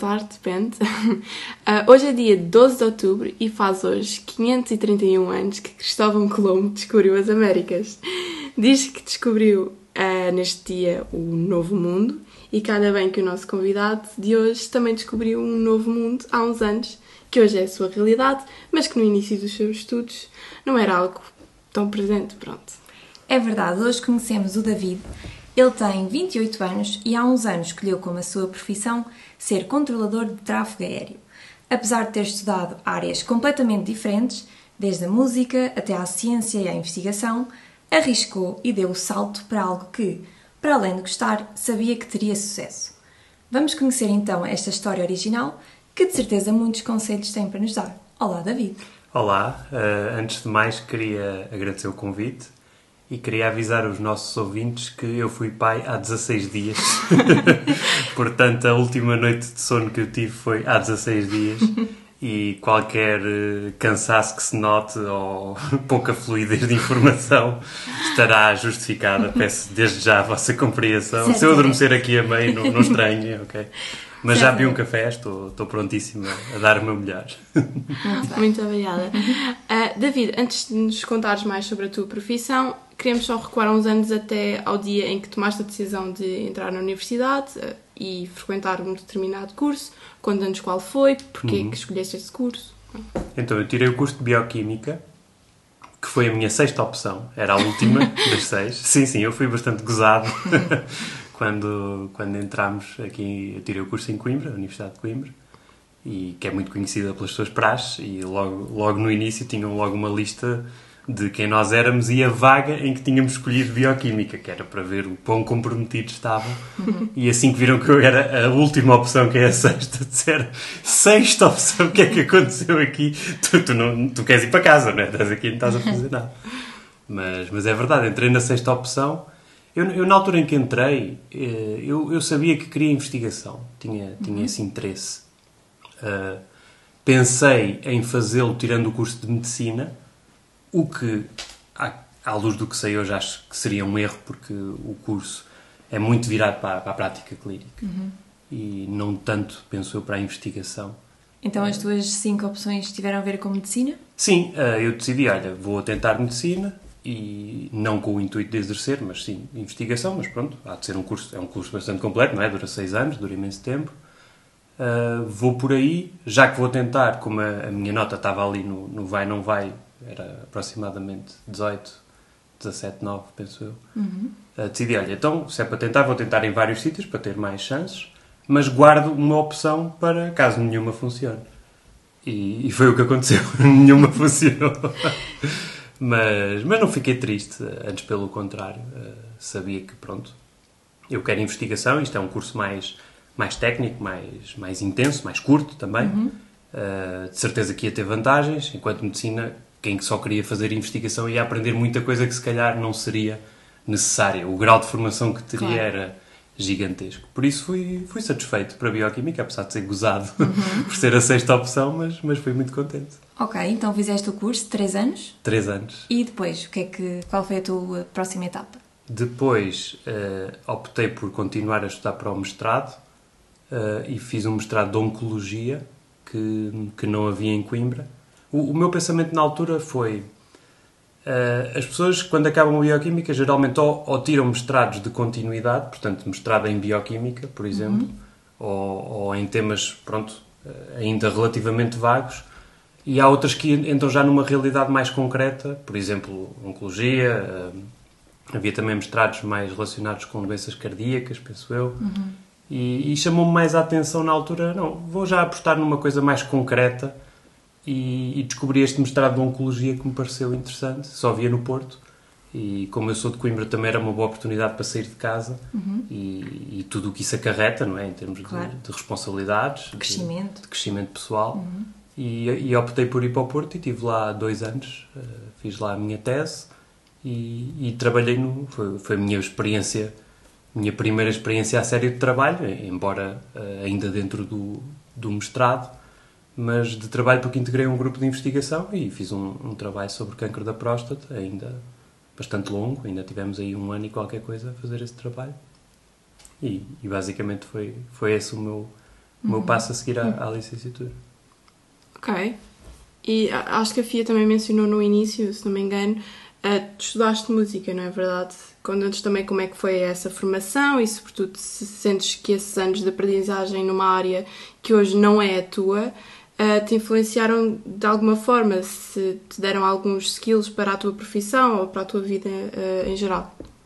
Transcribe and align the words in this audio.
Tarde, 0.00 0.28
depende. 0.32 0.78
Uh, 0.80 1.84
hoje 1.92 2.06
é 2.06 2.12
dia 2.14 2.34
12 2.34 2.78
de 2.78 2.84
outubro 2.84 3.34
e 3.38 3.50
faz 3.50 3.84
hoje 3.84 4.22
531 4.22 5.28
anos 5.28 5.60
que 5.60 5.72
Cristóvão 5.72 6.26
Colombo 6.26 6.70
descobriu 6.70 7.14
as 7.14 7.28
Américas. 7.28 7.98
Diz 8.56 8.86
que 8.86 9.02
descobriu 9.02 9.64
uh, 9.66 10.32
neste 10.32 10.72
dia 10.72 11.06
o 11.12 11.18
Novo 11.18 11.76
Mundo 11.76 12.18
e 12.50 12.62
calha 12.62 12.90
bem 12.90 13.10
que 13.10 13.20
o 13.20 13.24
nosso 13.24 13.46
convidado 13.46 14.08
de 14.16 14.34
hoje 14.34 14.70
também 14.70 14.94
descobriu 14.94 15.38
um 15.38 15.58
novo 15.58 15.90
mundo 15.90 16.24
há 16.32 16.42
uns 16.44 16.62
anos, 16.62 16.98
que 17.30 17.38
hoje 17.38 17.58
é 17.58 17.64
a 17.64 17.68
sua 17.68 17.90
realidade, 17.90 18.42
mas 18.72 18.86
que 18.86 18.98
no 18.98 19.04
início 19.04 19.36
dos 19.36 19.54
seus 19.54 19.76
estudos 19.76 20.28
não 20.64 20.78
era 20.78 20.96
algo 20.96 21.20
tão 21.74 21.90
presente. 21.90 22.36
Pronto. 22.36 22.72
É 23.28 23.38
verdade, 23.38 23.82
hoje 23.82 24.00
conhecemos 24.00 24.56
o 24.56 24.62
David. 24.62 24.98
Ele 25.56 25.70
tem 25.72 26.06
28 26.06 26.62
anos 26.62 27.00
e 27.04 27.16
há 27.16 27.24
uns 27.24 27.44
anos 27.44 27.68
escolheu 27.68 27.98
como 27.98 28.18
a 28.18 28.22
sua 28.22 28.46
profissão 28.46 29.04
ser 29.36 29.66
controlador 29.66 30.26
de 30.26 30.36
tráfego 30.36 30.84
aéreo. 30.84 31.16
Apesar 31.68 32.06
de 32.06 32.12
ter 32.12 32.22
estudado 32.22 32.76
áreas 32.84 33.22
completamente 33.22 33.86
diferentes, 33.86 34.46
desde 34.78 35.04
a 35.04 35.10
música 35.10 35.72
até 35.76 35.94
à 35.94 36.06
ciência 36.06 36.58
e 36.58 36.68
à 36.68 36.72
investigação, 36.72 37.48
arriscou 37.90 38.60
e 38.62 38.72
deu 38.72 38.90
o 38.90 38.94
salto 38.94 39.44
para 39.46 39.62
algo 39.62 39.86
que, 39.92 40.22
para 40.60 40.76
além 40.76 40.96
de 40.96 41.02
gostar, 41.02 41.50
sabia 41.54 41.96
que 41.96 42.06
teria 42.06 42.36
sucesso. 42.36 42.94
Vamos 43.50 43.74
conhecer 43.74 44.08
então 44.08 44.46
esta 44.46 44.70
história 44.70 45.02
original, 45.02 45.60
que 45.94 46.06
de 46.06 46.12
certeza 46.12 46.52
muitos 46.52 46.82
conselhos 46.82 47.32
têm 47.32 47.50
para 47.50 47.60
nos 47.60 47.74
dar. 47.74 47.96
Olá, 48.18 48.40
David! 48.40 48.76
Olá, 49.12 49.66
uh, 49.72 50.18
antes 50.18 50.44
de 50.44 50.48
mais 50.48 50.78
queria 50.78 51.48
agradecer 51.52 51.88
o 51.88 51.92
convite 51.92 52.46
e 53.10 53.18
queria 53.18 53.48
avisar 53.48 53.84
os 53.86 53.98
nossos 53.98 54.36
ouvintes 54.36 54.88
que 54.88 55.18
eu 55.18 55.28
fui 55.28 55.50
pai 55.50 55.82
há 55.84 55.96
16 55.96 56.52
dias. 56.52 56.78
Portanto, 58.14 58.66
a 58.66 58.74
última 58.74 59.16
noite 59.16 59.52
de 59.52 59.60
sono 59.60 59.90
que 59.90 60.00
eu 60.00 60.10
tive 60.12 60.30
foi 60.30 60.64
há 60.64 60.78
16 60.78 61.28
dias. 61.28 61.60
E 62.22 62.58
qualquer 62.60 63.20
eh, 63.20 63.72
cansaço 63.78 64.36
que 64.36 64.42
se 64.42 64.54
note 64.54 64.98
ou 64.98 65.56
pouca 65.88 66.12
fluidez 66.12 66.68
de 66.68 66.74
informação 66.74 67.58
estará 68.10 68.54
justificada. 68.54 69.32
Peço 69.36 69.72
desde 69.72 70.00
já 70.00 70.20
a 70.20 70.22
vossa 70.22 70.54
compreensão. 70.54 71.24
Certo. 71.24 71.38
Se 71.38 71.44
eu 71.46 71.52
adormecer 71.52 71.92
aqui 71.92 72.18
a 72.18 72.22
meio, 72.22 72.54
não, 72.54 72.70
não 72.70 72.80
estranhe, 72.80 73.36
ok? 73.36 73.66
Mas 74.22 74.38
já 74.38 74.50
vi 74.50 74.66
um 74.66 74.74
café, 74.74 75.08
estou, 75.08 75.48
estou 75.48 75.66
prontíssima 75.66 76.28
a 76.54 76.58
dar 76.58 76.78
o 76.78 76.84
meu 76.84 76.94
melhor. 76.94 77.24
Muito 78.36 78.60
obrigada. 78.60 79.10
Uh, 79.14 79.96
David, 79.98 80.34
antes 80.36 80.68
de 80.68 80.74
nos 80.74 81.04
contares 81.04 81.42
mais 81.44 81.64
sobre 81.64 81.86
a 81.86 81.88
tua 81.88 82.06
profissão, 82.06 82.76
queremos 83.00 83.24
só 83.24 83.36
recuar 83.36 83.72
uns 83.72 83.86
anos 83.86 84.12
até 84.12 84.60
ao 84.64 84.76
dia 84.76 85.08
em 85.08 85.18
que 85.18 85.28
tomaste 85.28 85.62
a 85.62 85.64
decisão 85.64 86.12
de 86.12 86.42
entrar 86.42 86.70
na 86.70 86.80
universidade 86.80 87.58
uh, 87.58 87.74
e 87.98 88.30
frequentar 88.34 88.80
um 88.82 88.92
determinado 88.92 89.54
curso. 89.54 89.92
Conta-nos 90.20 90.60
qual 90.60 90.78
foi, 90.78 91.16
porque 91.32 91.56
uhum. 91.56 91.70
que 91.70 91.76
escolheste 91.76 92.16
esse 92.16 92.30
curso. 92.30 92.74
Então, 93.36 93.58
eu 93.58 93.66
tirei 93.66 93.88
o 93.88 93.96
curso 93.96 94.16
de 94.16 94.24
Bioquímica, 94.24 95.00
que 96.00 96.08
foi 96.08 96.28
a 96.28 96.34
minha 96.34 96.50
sexta 96.50 96.82
opção. 96.82 97.30
Era 97.34 97.54
a 97.54 97.56
última 97.56 98.00
das 98.30 98.44
seis. 98.44 98.74
Sim, 98.74 99.06
sim, 99.06 99.20
eu 99.20 99.32
fui 99.32 99.46
bastante 99.46 99.82
gozado 99.82 100.28
quando, 101.32 102.10
quando 102.12 102.36
entramos 102.36 102.96
aqui. 103.00 103.54
Eu 103.56 103.62
tirei 103.62 103.80
o 103.80 103.86
curso 103.86 104.12
em 104.12 104.18
Coimbra, 104.18 104.50
Universidade 104.50 104.94
de 104.94 105.00
Coimbra, 105.00 105.30
e 106.04 106.36
que 106.38 106.46
é 106.46 106.50
muito 106.50 106.70
conhecida 106.70 107.14
pelas 107.14 107.30
suas 107.30 107.48
praxes, 107.48 108.04
e 108.04 108.20
logo, 108.22 108.68
logo 108.74 108.98
no 108.98 109.10
início 109.10 109.46
tinham 109.46 109.74
logo 109.74 109.94
uma 109.94 110.08
lista 110.08 110.66
de 111.12 111.28
quem 111.28 111.46
nós 111.46 111.72
éramos 111.72 112.08
e 112.08 112.22
a 112.22 112.28
vaga 112.28 112.74
em 112.74 112.94
que 112.94 113.02
tínhamos 113.02 113.32
escolhido 113.32 113.72
bioquímica, 113.72 114.38
que 114.38 114.50
era 114.50 114.62
para 114.62 114.82
ver 114.82 115.06
o 115.06 115.16
quão 115.24 115.42
comprometidos 115.42 116.12
estavam. 116.14 116.50
Uhum. 116.78 117.08
E 117.16 117.28
assim 117.28 117.52
que 117.52 117.58
viram 117.58 117.78
que 117.78 117.88
eu 117.88 118.00
era 118.00 118.46
a 118.46 118.48
última 118.50 118.94
opção, 118.94 119.28
que 119.28 119.38
é 119.38 119.46
a 119.46 119.52
sexta, 119.52 120.04
disseram: 120.04 120.46
sexta 120.82 121.46
opção, 121.46 121.86
o 121.86 121.90
que 121.90 122.02
é 122.02 122.06
que 122.06 122.20
aconteceu 122.20 122.78
aqui? 122.78 123.12
Tu, 123.42 123.62
tu, 123.64 123.74
não, 123.74 124.08
tu 124.08 124.22
queres 124.22 124.44
ir 124.44 124.50
para 124.50 124.60
casa, 124.60 124.92
não 124.92 125.02
é? 125.02 125.06
Estás 125.06 125.30
aqui 125.30 125.48
e 125.48 125.50
não 125.50 125.56
estás 125.56 125.76
a 125.76 125.80
fazer 125.80 126.10
nada. 126.10 126.32
Mas, 127.08 127.50
mas 127.50 127.66
é 127.66 127.74
verdade, 127.74 128.06
entrei 128.06 128.30
na 128.30 128.40
sexta 128.40 128.72
opção. 128.72 129.26
Eu, 129.74 129.84
eu 129.86 130.06
na 130.06 130.14
altura 130.14 130.38
em 130.38 130.46
que 130.46 130.54
entrei, 130.54 131.18
eh, 131.32 131.80
eu, 131.82 132.12
eu 132.12 132.20
sabia 132.20 132.56
que 132.56 132.66
queria 132.66 132.90
investigação, 132.90 133.60
tinha, 133.78 134.16
tinha 134.22 134.38
uhum. 134.38 134.44
esse 134.44 134.62
interesse. 134.62 135.22
Uh, 136.02 136.40
pensei 137.04 137.80
em 137.84 138.02
fazê-lo 138.02 138.54
tirando 138.54 138.88
o 138.88 138.92
curso 138.92 139.24
de 139.24 139.30
medicina 139.30 139.96
o 140.72 140.86
que, 140.86 141.24
à, 141.74 141.94
à 142.24 142.34
luz 142.34 142.56
do 142.56 142.66
que 142.66 142.76
sei 142.76 142.96
hoje, 142.96 143.12
acho 143.12 143.44
que 143.48 143.56
seria 143.56 143.84
um 143.84 143.98
erro, 143.98 144.18
porque 144.24 144.52
o 144.52 144.96
curso 145.04 145.46
é 145.90 145.98
muito 145.98 146.28
virado 146.28 146.60
para, 146.60 146.80
para 146.80 146.92
a 146.92 146.94
prática 146.94 147.34
clínica 147.34 147.66
uhum. 147.82 148.10
e 148.50 148.86
não 148.88 149.16
tanto, 149.16 149.64
penso 149.68 149.96
eu, 149.96 150.02
para 150.02 150.16
a 150.16 150.20
investigação. 150.20 150.94
Então 151.42 151.64
as 151.64 151.78
tuas 151.78 152.06
cinco 152.06 152.46
opções 152.46 152.92
tiveram 152.92 153.18
a 153.18 153.22
ver 153.22 153.38
com 153.38 153.48
medicina? 153.48 153.94
Sim, 154.16 154.52
eh, 154.54 154.84
eu 154.84 154.92
decidi, 154.92 155.26
olha, 155.26 155.54
vou 155.54 155.82
tentar 155.82 156.18
medicina 156.18 156.78
e 157.04 157.70
não 157.72 157.98
com 158.00 158.16
o 158.16 158.20
intuito 158.20 158.50
de 158.50 158.58
exercer, 158.58 159.00
mas 159.00 159.24
sim 159.24 159.48
investigação, 159.54 160.14
mas 160.16 160.28
pronto, 160.28 160.56
há 160.64 160.76
de 160.76 160.84
ser 160.84 160.96
um 160.96 161.02
curso, 161.02 161.34
é 161.34 161.40
um 161.40 161.46
curso 161.46 161.72
bastante 161.72 162.00
completo, 162.00 162.36
não 162.36 162.42
é? 162.42 162.50
Dura 162.50 162.66
seis 162.66 162.94
anos, 162.94 163.16
dura 163.16 163.32
imenso 163.32 163.62
tempo. 163.62 163.90
Uh, 164.78 165.26
vou 165.26 165.56
por 165.56 165.72
aí, 165.72 166.12
já 166.24 166.50
que 166.50 166.58
vou 166.58 166.68
tentar, 166.68 167.20
como 167.20 167.40
a, 167.40 167.68
a 167.68 167.70
minha 167.70 167.92
nota 167.92 168.16
estava 168.16 168.46
ali 168.46 168.62
no, 168.62 168.88
no 168.88 169.06
vai 169.06 169.26
não 169.26 169.42
vai, 169.42 169.72
era 170.06 170.42
aproximadamente 170.44 171.34
18, 171.46 171.92
17, 172.60 173.04
9, 173.04 173.24
penso 173.36 173.64
eu. 173.64 173.74
Uhum. 173.96 174.30
Uh, 174.56 174.68
decidi, 174.68 174.96
olha, 174.96 175.12
então, 175.12 175.48
se 175.48 175.62
é 175.62 175.64
para 175.64 175.78
tentar, 175.78 176.02
vou 176.02 176.14
tentar 176.14 176.44
em 176.44 176.52
vários 176.52 176.80
sítios 176.80 177.06
para 177.06 177.18
ter 177.18 177.36
mais 177.36 177.60
chances, 177.60 178.12
mas 178.46 178.68
guardo 178.68 179.12
uma 179.12 179.38
opção 179.38 179.94
para 179.98 180.30
caso 180.30 180.60
nenhuma 180.60 180.92
funcione. 180.92 181.40
E, 182.24 182.66
e 182.66 182.70
foi 182.70 182.88
o 182.88 182.96
que 182.96 183.02
aconteceu, 183.02 183.40
nenhuma 183.58 184.08
funcionou. 184.12 184.72
mas, 185.98 186.62
mas 186.64 186.80
não 186.80 186.88
fiquei 186.88 187.16
triste, 187.16 187.62
antes 187.86 188.04
pelo 188.04 188.28
contrário. 188.28 188.82
Uh, 188.94 189.14
sabia 189.38 189.80
que, 189.80 189.94
pronto, 189.94 190.34
eu 191.10 191.22
quero 191.22 191.40
investigação, 191.40 192.00
isto 192.00 192.16
é 192.16 192.20
um 192.20 192.28
curso 192.28 192.56
mais, 192.56 192.96
mais 193.36 193.56
técnico, 193.56 194.02
mais, 194.02 194.54
mais 194.56 194.82
intenso, 194.82 195.24
mais 195.24 195.40
curto 195.40 195.74
também. 195.76 196.06
Uhum. 196.06 196.30
Uh, 196.72 197.30
de 197.30 197.38
certeza 197.38 197.74
que 197.74 197.86
ia 197.86 197.92
ter 197.92 198.04
vantagens, 198.04 198.72
enquanto 198.74 199.02
medicina 199.02 199.56
quem 199.82 200.00
só 200.00 200.18
queria 200.18 200.44
fazer 200.44 200.72
investigação 200.72 201.28
ia 201.28 201.42
aprender 201.42 201.72
muita 201.72 202.00
coisa 202.00 202.26
que 202.26 202.34
se 202.34 202.40
calhar 202.40 202.78
não 202.78 202.92
seria 202.92 203.40
necessária. 203.86 204.46
O 204.46 204.56
grau 204.56 204.78
de 204.80 204.86
formação 204.86 205.32
que 205.32 205.42
teria 205.42 205.68
claro. 205.68 205.82
era 205.82 206.16
gigantesco. 206.56 207.26
Por 207.32 207.44
isso 207.44 207.64
fui, 207.64 208.06
fui 208.08 208.20
satisfeito 208.20 208.76
para 208.76 208.88
a 208.88 208.92
Bioquímica, 208.92 209.42
apesar 209.42 209.62
de 209.64 209.72
ser 209.72 209.80
gozado 209.82 210.30
uhum. 210.38 210.84
por 210.84 210.94
ser 210.94 211.14
a 211.14 211.20
sexta 211.20 211.54
opção, 211.54 211.96
mas, 211.96 212.20
mas 212.22 212.38
fui 212.38 212.52
muito 212.52 212.72
contente. 212.72 213.16
Ok, 213.38 213.60
então 213.68 213.92
fizeste 213.94 214.28
o 214.28 214.32
curso, 214.34 214.68
três 214.68 214.94
anos? 214.94 215.38
Três 215.42 215.68
anos. 215.68 216.04
E 216.10 216.22
depois, 216.24 216.64
o 216.64 216.70
que 216.70 216.80
é 216.80 216.84
que, 216.84 217.20
qual 217.30 217.44
foi 217.44 217.56
a 217.56 217.62
tua 217.62 218.06
próxima 218.12 218.44
etapa? 218.44 218.78
Depois 219.08 219.96
uh, 220.06 220.72
optei 220.72 221.08
por 221.08 221.32
continuar 221.32 221.82
a 221.82 221.86
estudar 221.86 222.12
para 222.12 222.30
o 222.30 222.36
mestrado 222.36 222.96
uh, 223.72 224.08
e 224.08 224.18
fiz 224.18 224.44
um 224.46 224.52
mestrado 224.52 224.92
de 224.92 224.98
Oncologia 224.98 225.84
que, 226.30 226.90
que 226.96 227.06
não 227.06 227.26
havia 227.26 227.50
em 227.50 227.62
Coimbra 227.62 228.06
o, 228.52 228.70
o 228.70 228.74
meu 228.74 228.90
pensamento 228.90 229.34
na 229.34 229.40
altura 229.40 229.78
foi. 229.78 230.24
Uh, 231.26 231.78
as 231.78 231.84
pessoas, 231.84 232.22
quando 232.22 232.46
acabam 232.46 232.76
a 232.76 232.80
bioquímica, 232.80 233.32
geralmente 233.34 233.78
ou, 233.78 234.02
ou, 234.06 234.22
tiram 234.22 234.46
mestrados 234.46 235.02
de 235.02 235.10
continuidade, 235.10 235.90
portanto, 235.90 236.26
mestrado 236.26 236.66
em 236.66 236.78
bioquímica, 236.78 237.46
por 237.46 237.66
exemplo, 237.66 238.08
uhum. 238.08 238.66
ou, 238.66 239.12
ou, 239.12 239.34
em 239.34 239.46
temas, 239.46 239.92
pronto, 240.04 240.32
uh, 240.64 240.96
ainda 240.96 241.28
relativamente 241.28 241.98
vagos, 241.98 242.42
e 243.04 243.20
há 243.20 243.28
outras 243.28 243.54
que 243.54 243.70
entram 243.70 244.08
já 244.08 244.24
numa 244.24 244.44
realidade 244.44 244.90
mais 244.90 245.10
concreta, 245.10 245.78
por 245.84 245.94
exemplo, 245.94 246.56
oncologia, 246.64 247.70
uh, 247.74 247.82
havia 248.56 248.72
também 248.72 248.94
mestrados 248.94 249.42
mais 249.42 249.70
relacionados 249.70 250.24
com 250.24 250.42
doenças 250.42 250.74
cardíacas, 250.74 251.38
penso 251.38 251.72
eu, 251.74 251.94
uhum. 252.00 252.32
e, 252.70 253.12
e 253.12 253.16
chamou-me 253.16 253.52
mais 253.52 253.74
a 253.74 253.80
atenção 253.80 254.24
na 254.24 254.32
altura, 254.32 254.72
não, 254.72 254.94
vou 254.96 255.26
já 255.26 255.42
apostar 255.42 255.76
numa 255.76 255.98
coisa 255.98 256.22
mais 256.22 256.42
concreta, 256.42 257.14
e, 257.86 258.40
e, 258.40 258.42
descobri 258.42 258.80
este 258.80 259.00
mestrado 259.00 259.34
de 259.34 259.40
Oncologia 259.40 259.96
que 259.96 260.06
me 260.06 260.12
pareceu 260.12 260.52
interessante, 260.54 261.06
só 261.06 261.32
via 261.32 261.48
no 261.48 261.60
Porto. 261.60 261.98
E 262.52 262.88
como 262.90 263.10
eu 263.10 263.14
sou 263.14 263.30
de 263.30 263.36
Coimbra, 263.36 263.64
também 263.64 263.90
era 263.90 263.98
uma 263.98 264.12
boa 264.12 264.26
oportunidade 264.26 264.74
para 264.74 264.82
sair 264.82 265.04
de 265.04 265.14
casa 265.14 265.58
uhum. 265.72 266.04
e, 266.10 266.80
e, 266.80 266.86
tudo 266.90 267.10
o 267.10 267.12
que 267.12 267.22
isso 267.22 267.36
acarreta, 267.36 267.86
não 267.86 267.96
é? 267.96 268.08
Em 268.08 268.12
termos 268.12 268.40
claro. 268.40 268.70
de, 268.70 268.76
de, 268.76 268.92
responsabilidades, 268.92 269.92
crescimento. 269.96 270.56
De, 270.56 270.62
de 270.62 270.68
crescimento 270.68 271.10
pessoal. 271.12 271.56
Uhum. 271.56 271.84
E, 272.18 272.48
e, 272.48 272.76
optei 272.76 273.06
por 273.06 273.22
ir 273.22 273.32
para 273.32 273.42
o 273.42 273.46
Porto 273.46 273.74
e 273.74 273.78
estive 273.78 274.04
lá 274.04 274.32
dois 274.32 274.62
anos, 274.64 275.08
uh, 275.16 275.20
fiz 275.62 275.78
lá 275.78 275.94
a 275.94 275.96
minha 275.96 276.18
tese 276.18 276.66
e, 277.24 277.72
e 277.88 277.96
trabalhei 277.96 278.36
no. 278.36 278.66
Foi, 278.68 278.98
foi, 278.98 279.16
a 279.16 279.18
minha 279.18 279.38
experiência, 279.38 280.12
minha 280.74 280.92
primeira 280.92 281.30
experiência 281.30 281.78
a 281.78 281.84
sério 281.84 282.10
de 282.10 282.18
trabalho, 282.18 282.68
embora 282.68 283.40
uh, 283.54 283.84
ainda 283.84 284.10
dentro 284.10 284.44
do, 284.44 284.82
do 285.14 285.30
mestrado 285.30 285.99
mas 286.56 286.88
de 286.88 287.08
trabalho 287.08 287.40
porque 287.40 287.58
integrei 287.58 287.86
um 287.86 287.96
grupo 287.96 288.18
de 288.18 288.26
investigação 288.26 288.88
e 288.92 289.10
fiz 289.10 289.32
um, 289.32 289.54
um 289.64 289.74
trabalho 289.74 290.10
sobre 290.10 290.36
câncer 290.36 290.64
da 290.64 290.74
próstata, 290.74 291.34
ainda 291.34 291.80
bastante 292.36 292.72
longo, 292.72 293.06
ainda 293.06 293.22
tivemos 293.22 293.58
aí 293.60 293.76
um 293.76 293.92
ano 293.92 294.06
e 294.06 294.10
qualquer 294.10 294.40
coisa 294.42 294.70
a 294.70 294.74
fazer 294.74 295.02
esse 295.02 295.14
trabalho. 295.14 295.54
E, 296.62 296.82
e 297.02 297.08
basicamente 297.08 297.66
foi, 297.66 297.94
foi 298.12 298.32
esse 298.32 298.54
o 298.54 298.58
meu, 298.58 298.88
o 299.42 299.48
meu 299.48 299.62
passo 299.62 299.92
a 299.92 299.94
seguir 299.94 300.18
à, 300.18 300.46
à 300.46 300.50
licenciatura. 300.50 301.12
Ok. 302.16 302.56
E 303.26 303.50
acho 303.50 303.94
que 303.94 304.00
a 304.00 304.04
Fia 304.04 304.24
também 304.24 304.46
mencionou 304.46 304.86
no 304.86 305.02
início, 305.02 305.52
se 305.52 305.64
não 305.64 305.72
me 305.72 305.80
engano, 305.80 306.22
tu 306.98 307.04
estudaste 307.04 307.50
música, 307.50 307.92
não 307.94 308.02
é 308.02 308.10
verdade? 308.10 308.54
Conta-nos 308.82 309.20
também 309.20 309.44
como 309.44 309.60
é 309.60 309.66
que 309.66 309.76
foi 309.76 309.98
essa 309.98 310.30
formação 310.30 311.00
e, 311.00 311.06
sobretudo, 311.06 311.56
se 311.56 311.86
sentes 311.86 312.34
que 312.36 312.52
esses 312.52 312.76
anos 312.78 313.02
de 313.02 313.08
aprendizagem 313.08 313.84
numa 313.84 314.06
área 314.06 314.44
que 314.82 314.92
hoje 314.92 315.16
não 315.16 315.40
é 315.40 315.58
a 315.58 315.62
tua 315.62 316.12
eh, 316.62 316.80
te 316.80 316.94
influenciaram 316.94 317.78
de 317.86 318.06
alguma 318.06 318.36
forma, 318.36 318.82
se 318.82 319.40
te 319.48 319.60
deram 319.60 319.82
alguns 319.84 320.24
skills 320.34 320.68
para 320.68 320.92
a 320.92 320.96
tua 320.96 321.12
profissão 321.12 321.68
ou 321.80 321.86
para 321.88 322.02
a 322.02 322.04
tua 322.04 322.20
vida 322.20 322.48
eh, 322.50 323.04
em 323.08 323.16
geral. 323.16 323.44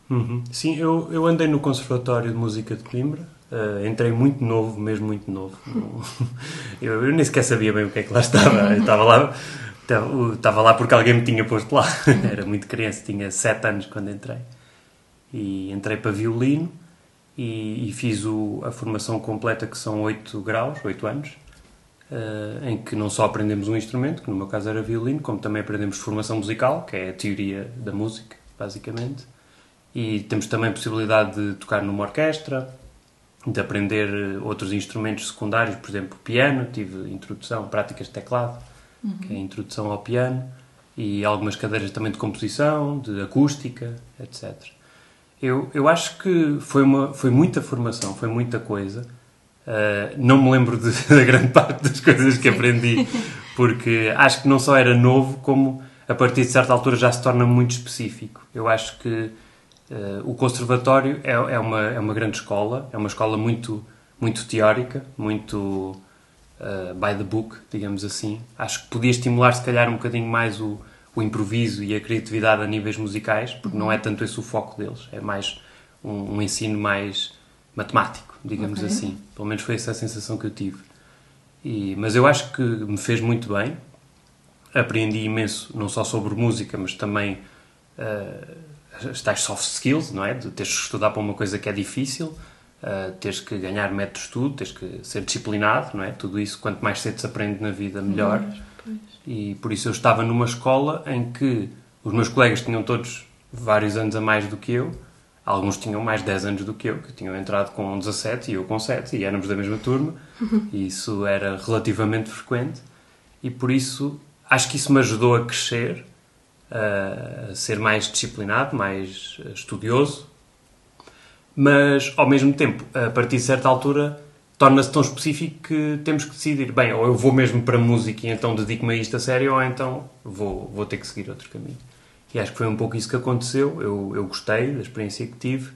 Uhum. 0.09 0.43
Sim, 0.51 0.75
eu, 0.77 1.07
eu 1.11 1.25
andei 1.25 1.47
no 1.47 1.59
Conservatório 1.59 2.29
de 2.31 2.37
Música 2.37 2.75
de 2.75 2.83
Coimbra. 2.83 3.21
eh, 3.51 3.87
entrei 3.87 4.11
muito 4.11 4.43
novo, 4.43 4.79
mesmo 4.79 5.07
muito 5.07 5.29
novo. 5.31 5.55
Eu, 6.81 7.03
eu 7.05 7.11
nem 7.13 7.23
sequer 7.23 7.43
sabia 7.43 7.71
bem 7.73 7.85
o 7.85 7.89
que 7.89 7.99
é 7.99 8.03
que 8.03 8.13
lá 8.13 8.19
estava. 8.19 8.73
Eu 8.73 8.79
estava 8.81 9.03
lá, 9.03 9.33
estava, 9.81 10.33
estava 10.33 10.61
lá 10.61 10.73
porque 10.73 10.93
alguém 10.93 11.13
me 11.15 11.21
tinha 11.23 11.43
posto 11.45 11.73
lá. 11.73 11.85
Era 12.31 12.45
muito 12.45 12.67
criança, 12.67 13.03
tinha 13.05 13.31
7 13.31 13.65
anos 13.67 13.85
quando 13.87 14.09
entrei. 14.11 14.37
E 15.33 15.71
entrei 15.71 15.97
para 15.97 16.11
violino 16.11 16.71
e, 17.37 17.89
e 17.89 17.93
fiz 17.93 18.25
o- 18.25 18.61
a 18.63 18.71
formação 18.71 19.19
completa, 19.19 19.65
que 19.67 19.77
são 19.77 20.01
8 20.03 20.39
graus, 20.41 20.77
8 20.83 21.05
anos, 21.07 21.31
eh, 22.11 22.69
em 22.69 22.77
que 22.77 22.95
não 22.95 23.09
só 23.09 23.25
aprendemos 23.25 23.67
um 23.67 23.75
instrumento, 23.75 24.21
que 24.21 24.29
no 24.29 24.35
meu 24.35 24.47
caso 24.47 24.69
era 24.69 24.81
violino, 24.81 25.19
como 25.19 25.39
também 25.39 25.61
aprendemos 25.61 25.97
formação 25.97 26.37
musical, 26.37 26.85
que 26.85 26.95
é 26.95 27.09
a 27.09 27.13
teoria 27.13 27.71
da 27.77 27.91
música, 27.91 28.35
basicamente. 28.57 29.25
E 29.93 30.19
temos 30.21 30.45
também 30.47 30.69
a 30.69 30.73
possibilidade 30.73 31.35
de 31.35 31.55
tocar 31.55 31.81
numa 31.81 32.03
orquestra, 32.03 32.69
de 33.45 33.59
aprender 33.59 34.09
eh, 34.09 34.37
outros 34.39 34.71
instrumentos 34.73 35.27
secundários, 35.29 35.75
por 35.77 35.89
exemplo, 35.89 36.17
piano, 36.23 36.67
tive 36.71 37.11
introdução, 37.11 37.67
práticas 37.67 38.07
de 38.07 38.13
teclado, 38.13 38.61
que 39.21 39.33
é 39.33 39.35
a 39.35 39.39
introdução 39.39 39.91
ao 39.91 39.99
piano, 39.99 40.43
e 40.97 41.23
algumas 41.25 41.55
cadeiras 41.55 41.91
também 41.91 42.11
de 42.11 42.17
composição, 42.17 42.99
de 42.99 43.21
acústica, 43.21 43.95
etc. 44.19 44.55
Eu, 45.41 45.69
eu 45.73 45.87
acho 45.87 46.17
que 46.17 46.57
foi, 46.59 46.83
uma, 46.83 47.13
foi 47.13 47.29
muita 47.29 47.61
formação, 47.61 48.15
foi 48.15 48.29
muita 48.29 48.59
coisa. 48.59 49.05
Uh, 49.67 50.13
não 50.17 50.41
me 50.41 50.51
lembro 50.51 50.77
de, 50.77 50.91
da 51.09 51.23
grande 51.23 51.47
parte 51.47 51.83
das 51.83 51.99
coisas 51.99 52.37
que 52.37 52.47
aprendi, 52.47 53.07
porque 53.55 54.13
acho 54.15 54.43
que 54.43 54.47
não 54.47 54.59
só 54.59 54.75
era 54.75 54.95
novo, 54.95 55.39
como 55.39 55.81
a 56.07 56.13
partir 56.13 56.41
de 56.41 56.51
certa 56.51 56.71
altura 56.71 56.95
já 56.95 57.11
se 57.11 57.21
torna 57.21 57.45
muito 57.45 57.71
específico. 57.71 58.45
Eu 58.53 58.67
acho 58.67 58.99
que 58.99 59.31
uh, 59.89 60.21
o 60.23 60.35
conservatório 60.35 61.19
é, 61.23 61.31
é, 61.31 61.59
uma, 61.59 61.81
é 61.81 61.99
uma 61.99 62.13
grande 62.13 62.37
escola, 62.37 62.89
é 62.93 62.97
uma 62.97 63.07
escola 63.07 63.37
muito, 63.37 63.85
muito 64.19 64.45
teórica, 64.47 65.03
muito 65.17 65.99
uh, 66.59 66.93
by 66.93 67.17
the 67.17 67.23
book, 67.23 67.57
digamos 67.71 68.03
assim. 68.03 68.41
Acho 68.57 68.83
que 68.83 68.89
podia 68.89 69.11
estimular, 69.11 69.53
se 69.53 69.63
calhar, 69.63 69.89
um 69.89 69.93
bocadinho 69.93 70.27
mais 70.27 70.61
o, 70.61 70.79
o 71.15 71.21
improviso 71.21 71.83
e 71.83 71.95
a 71.95 71.99
criatividade 71.99 72.61
a 72.61 72.67
níveis 72.67 72.97
musicais, 72.97 73.53
porque 73.53 73.77
não 73.77 73.91
é 73.91 73.97
tanto 73.97 74.23
esse 74.23 74.39
o 74.39 74.43
foco 74.43 74.77
deles, 74.77 75.07
é 75.11 75.19
mais 75.19 75.59
um, 76.03 76.35
um 76.35 76.41
ensino 76.41 76.79
mais 76.79 77.33
matemático, 77.75 78.34
digamos 78.45 78.79
Ok. 78.79 78.89
assim. 78.89 79.17
Pelo 79.33 79.47
menos 79.47 79.63
foi 79.63 79.75
essa 79.75 79.91
a 79.91 79.93
sensação 79.93 80.37
que 80.37 80.45
eu 80.45 80.51
tive. 80.51 80.77
E, 81.63 81.95
mas 81.97 82.15
eu 82.15 82.27
acho 82.27 82.51
que 82.53 82.61
me 82.61 82.97
fez 82.97 83.19
muito 83.19 83.51
bem. 83.53 83.75
Aprendi 84.73 85.19
imenso, 85.19 85.75
não 85.75 85.89
só 85.89 86.03
sobre 86.03 86.35
música, 86.35 86.77
mas 86.77 86.93
também 86.93 87.39
uh, 87.97 88.55
as 89.09 89.21
tais 89.21 89.41
soft 89.41 89.63
skills, 89.63 90.11
não 90.11 90.23
é? 90.23 90.33
De 90.33 90.49
teres 90.51 90.73
que 90.73 90.83
estudar 90.83 91.09
para 91.11 91.21
uma 91.21 91.33
coisa 91.33 91.57
que 91.57 91.67
é 91.67 91.71
difícil, 91.71 92.27
uh, 92.83 93.11
teres 93.19 93.39
que 93.39 93.57
ganhar 93.57 93.91
métodos 93.91 94.21
de 94.21 94.27
estudo, 94.27 94.55
teres 94.55 94.73
que 94.73 94.99
ser 95.03 95.21
disciplinado, 95.23 95.97
não 95.97 96.03
é? 96.03 96.11
Tudo 96.11 96.39
isso, 96.39 96.59
quanto 96.59 96.83
mais 96.83 96.99
cedo 96.99 97.19
se 97.19 97.25
aprende 97.25 97.61
na 97.61 97.71
vida, 97.71 98.01
melhor. 98.01 98.43
E 99.25 99.55
por 99.55 99.73
isso 99.73 99.87
eu 99.87 99.91
estava 99.91 100.23
numa 100.23 100.45
escola 100.45 101.03
em 101.07 101.31
que 101.31 101.69
os 102.03 102.13
meus 102.13 102.27
colegas 102.29 102.61
tinham 102.61 102.83
todos 102.83 103.25
vários 103.51 103.97
anos 103.97 104.15
a 104.15 104.21
mais 104.21 104.45
do 104.47 104.57
que 104.57 104.73
eu, 104.73 104.91
alguns 105.45 105.77
tinham 105.77 106.01
mais 106.01 106.21
de 106.21 106.27
10 106.27 106.45
anos 106.45 106.65
do 106.65 106.73
que 106.73 106.89
eu, 106.89 106.97
que 106.97 107.13
tinham 107.13 107.35
entrado 107.35 107.71
com 107.71 107.97
17 107.99 108.51
e 108.51 108.55
eu 108.55 108.63
com 108.63 108.79
7, 108.79 109.15
e 109.15 109.23
éramos 109.23 109.47
da 109.47 109.55
mesma 109.55 109.77
turma, 109.77 110.15
e 110.73 110.87
isso 110.87 111.25
era 111.25 111.57
relativamente 111.57 112.29
frequente, 112.29 112.81
e 113.43 113.51
por 113.51 113.71
isso 113.71 114.19
acho 114.49 114.69
que 114.69 114.77
isso 114.77 114.91
me 114.91 114.99
ajudou 114.99 115.35
a 115.35 115.45
crescer, 115.45 116.05
a 116.71 117.53
ser 117.53 117.77
mais 117.77 118.11
disciplinado, 118.11 118.75
mais 118.75 119.39
estudioso, 119.53 120.27
mas 121.55 122.11
ao 122.17 122.27
mesmo 122.27 122.51
tempo, 122.51 122.83
a 122.93 123.09
partir 123.11 123.37
de 123.37 123.43
certa 123.43 123.69
altura, 123.69 124.19
torna-se 124.57 124.91
tão 124.91 125.01
específico 125.01 125.67
que 125.67 125.99
temos 126.03 126.25
que 126.25 126.31
decidir, 126.31 126.71
bem, 126.71 126.91
ou 126.93 127.05
eu 127.05 127.13
vou 127.13 127.31
mesmo 127.31 127.61
para 127.61 127.77
a 127.77 127.79
música 127.79 128.25
e 128.25 128.29
então 128.29 128.55
dedico-me 128.55 128.93
a 128.93 128.97
isto 128.97 129.15
a 129.15 129.19
sério, 129.19 129.53
ou 129.53 129.61
então 129.61 130.09
vou, 130.23 130.71
vou 130.73 130.85
ter 130.85 130.97
que 130.97 131.05
seguir 131.07 131.29
outro 131.29 131.49
caminho. 131.49 131.77
E 132.35 132.39
acho 132.39 132.51
que 132.51 132.57
foi 132.57 132.67
um 132.67 132.75
pouco 132.75 132.97
isso 132.97 133.07
que 133.07 133.15
aconteceu. 133.15 133.81
Eu, 133.81 134.11
eu 134.13 134.25
gostei 134.25 134.73
da 134.73 134.81
experiência 134.81 135.25
que 135.25 135.37
tive, 135.37 135.71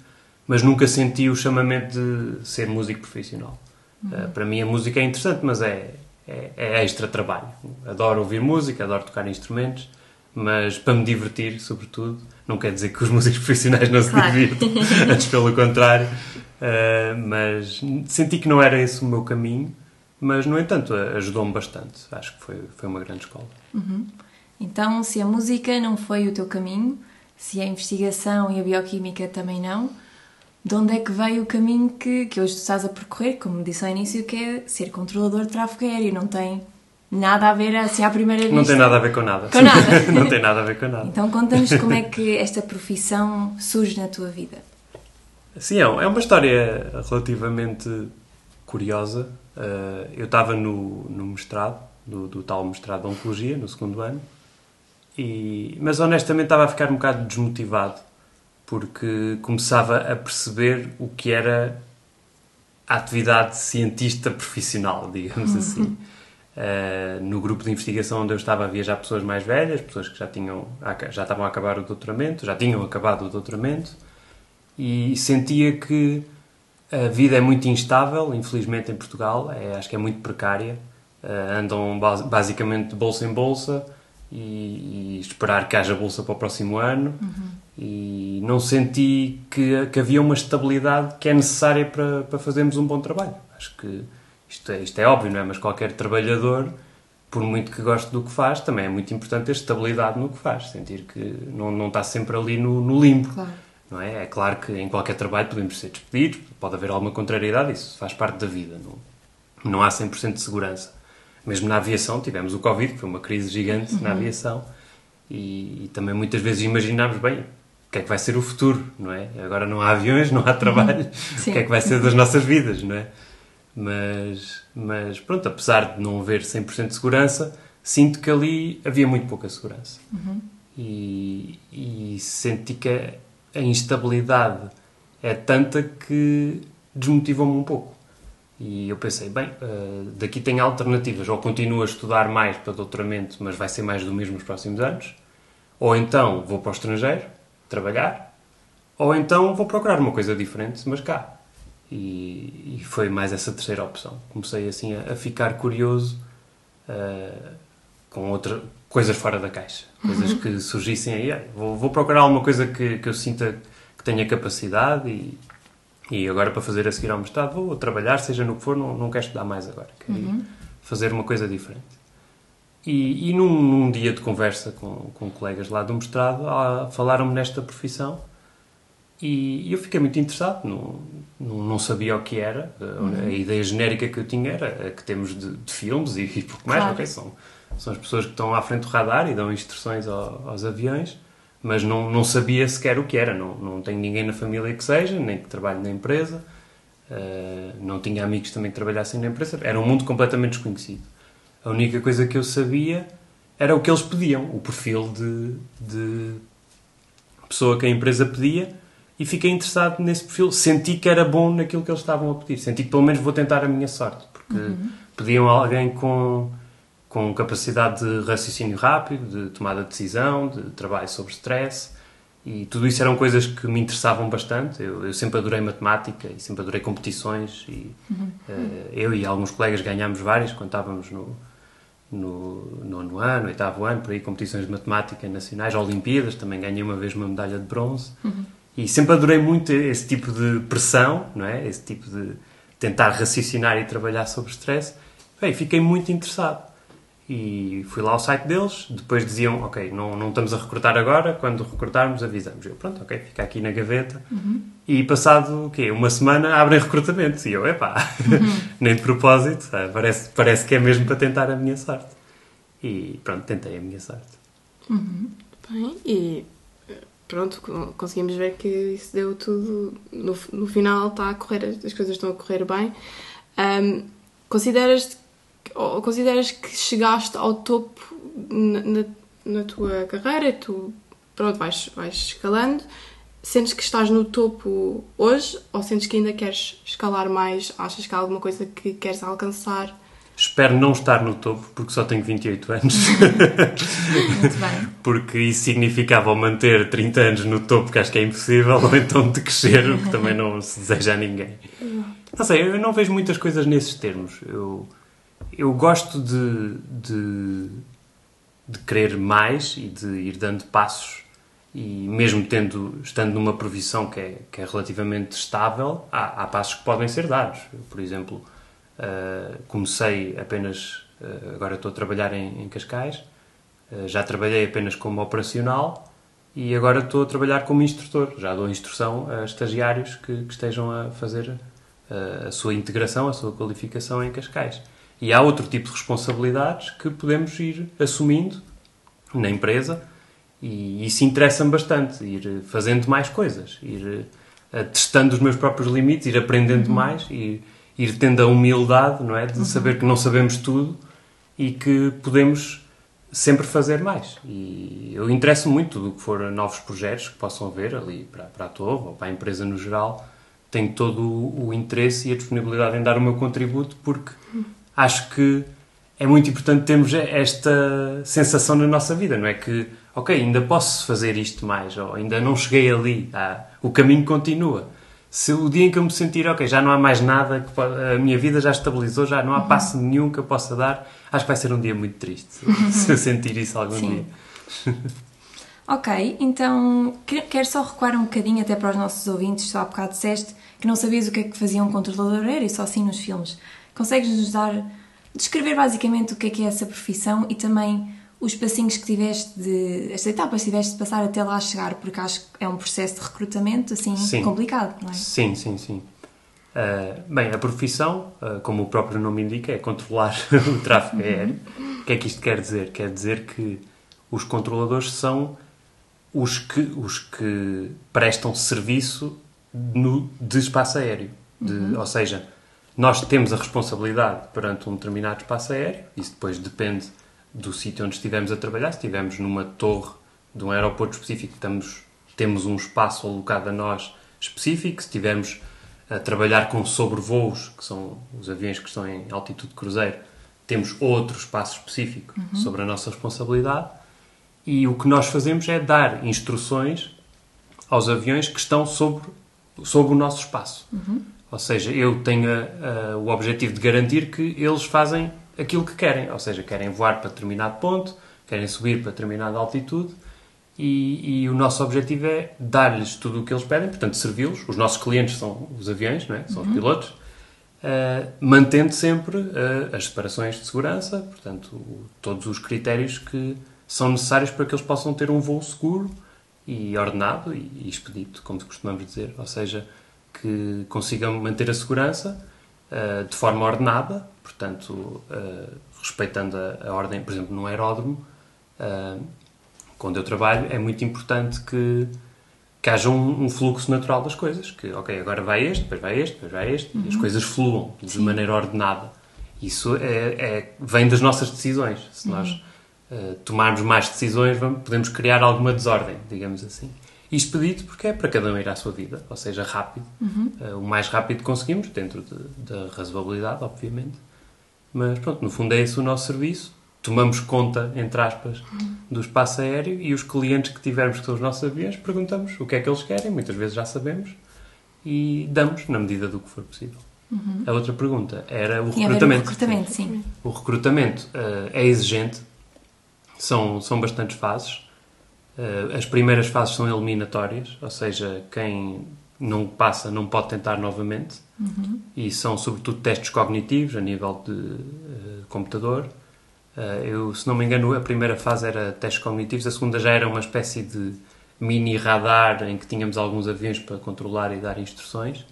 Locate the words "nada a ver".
37.10-37.76, 38.76-39.14, 40.42-40.78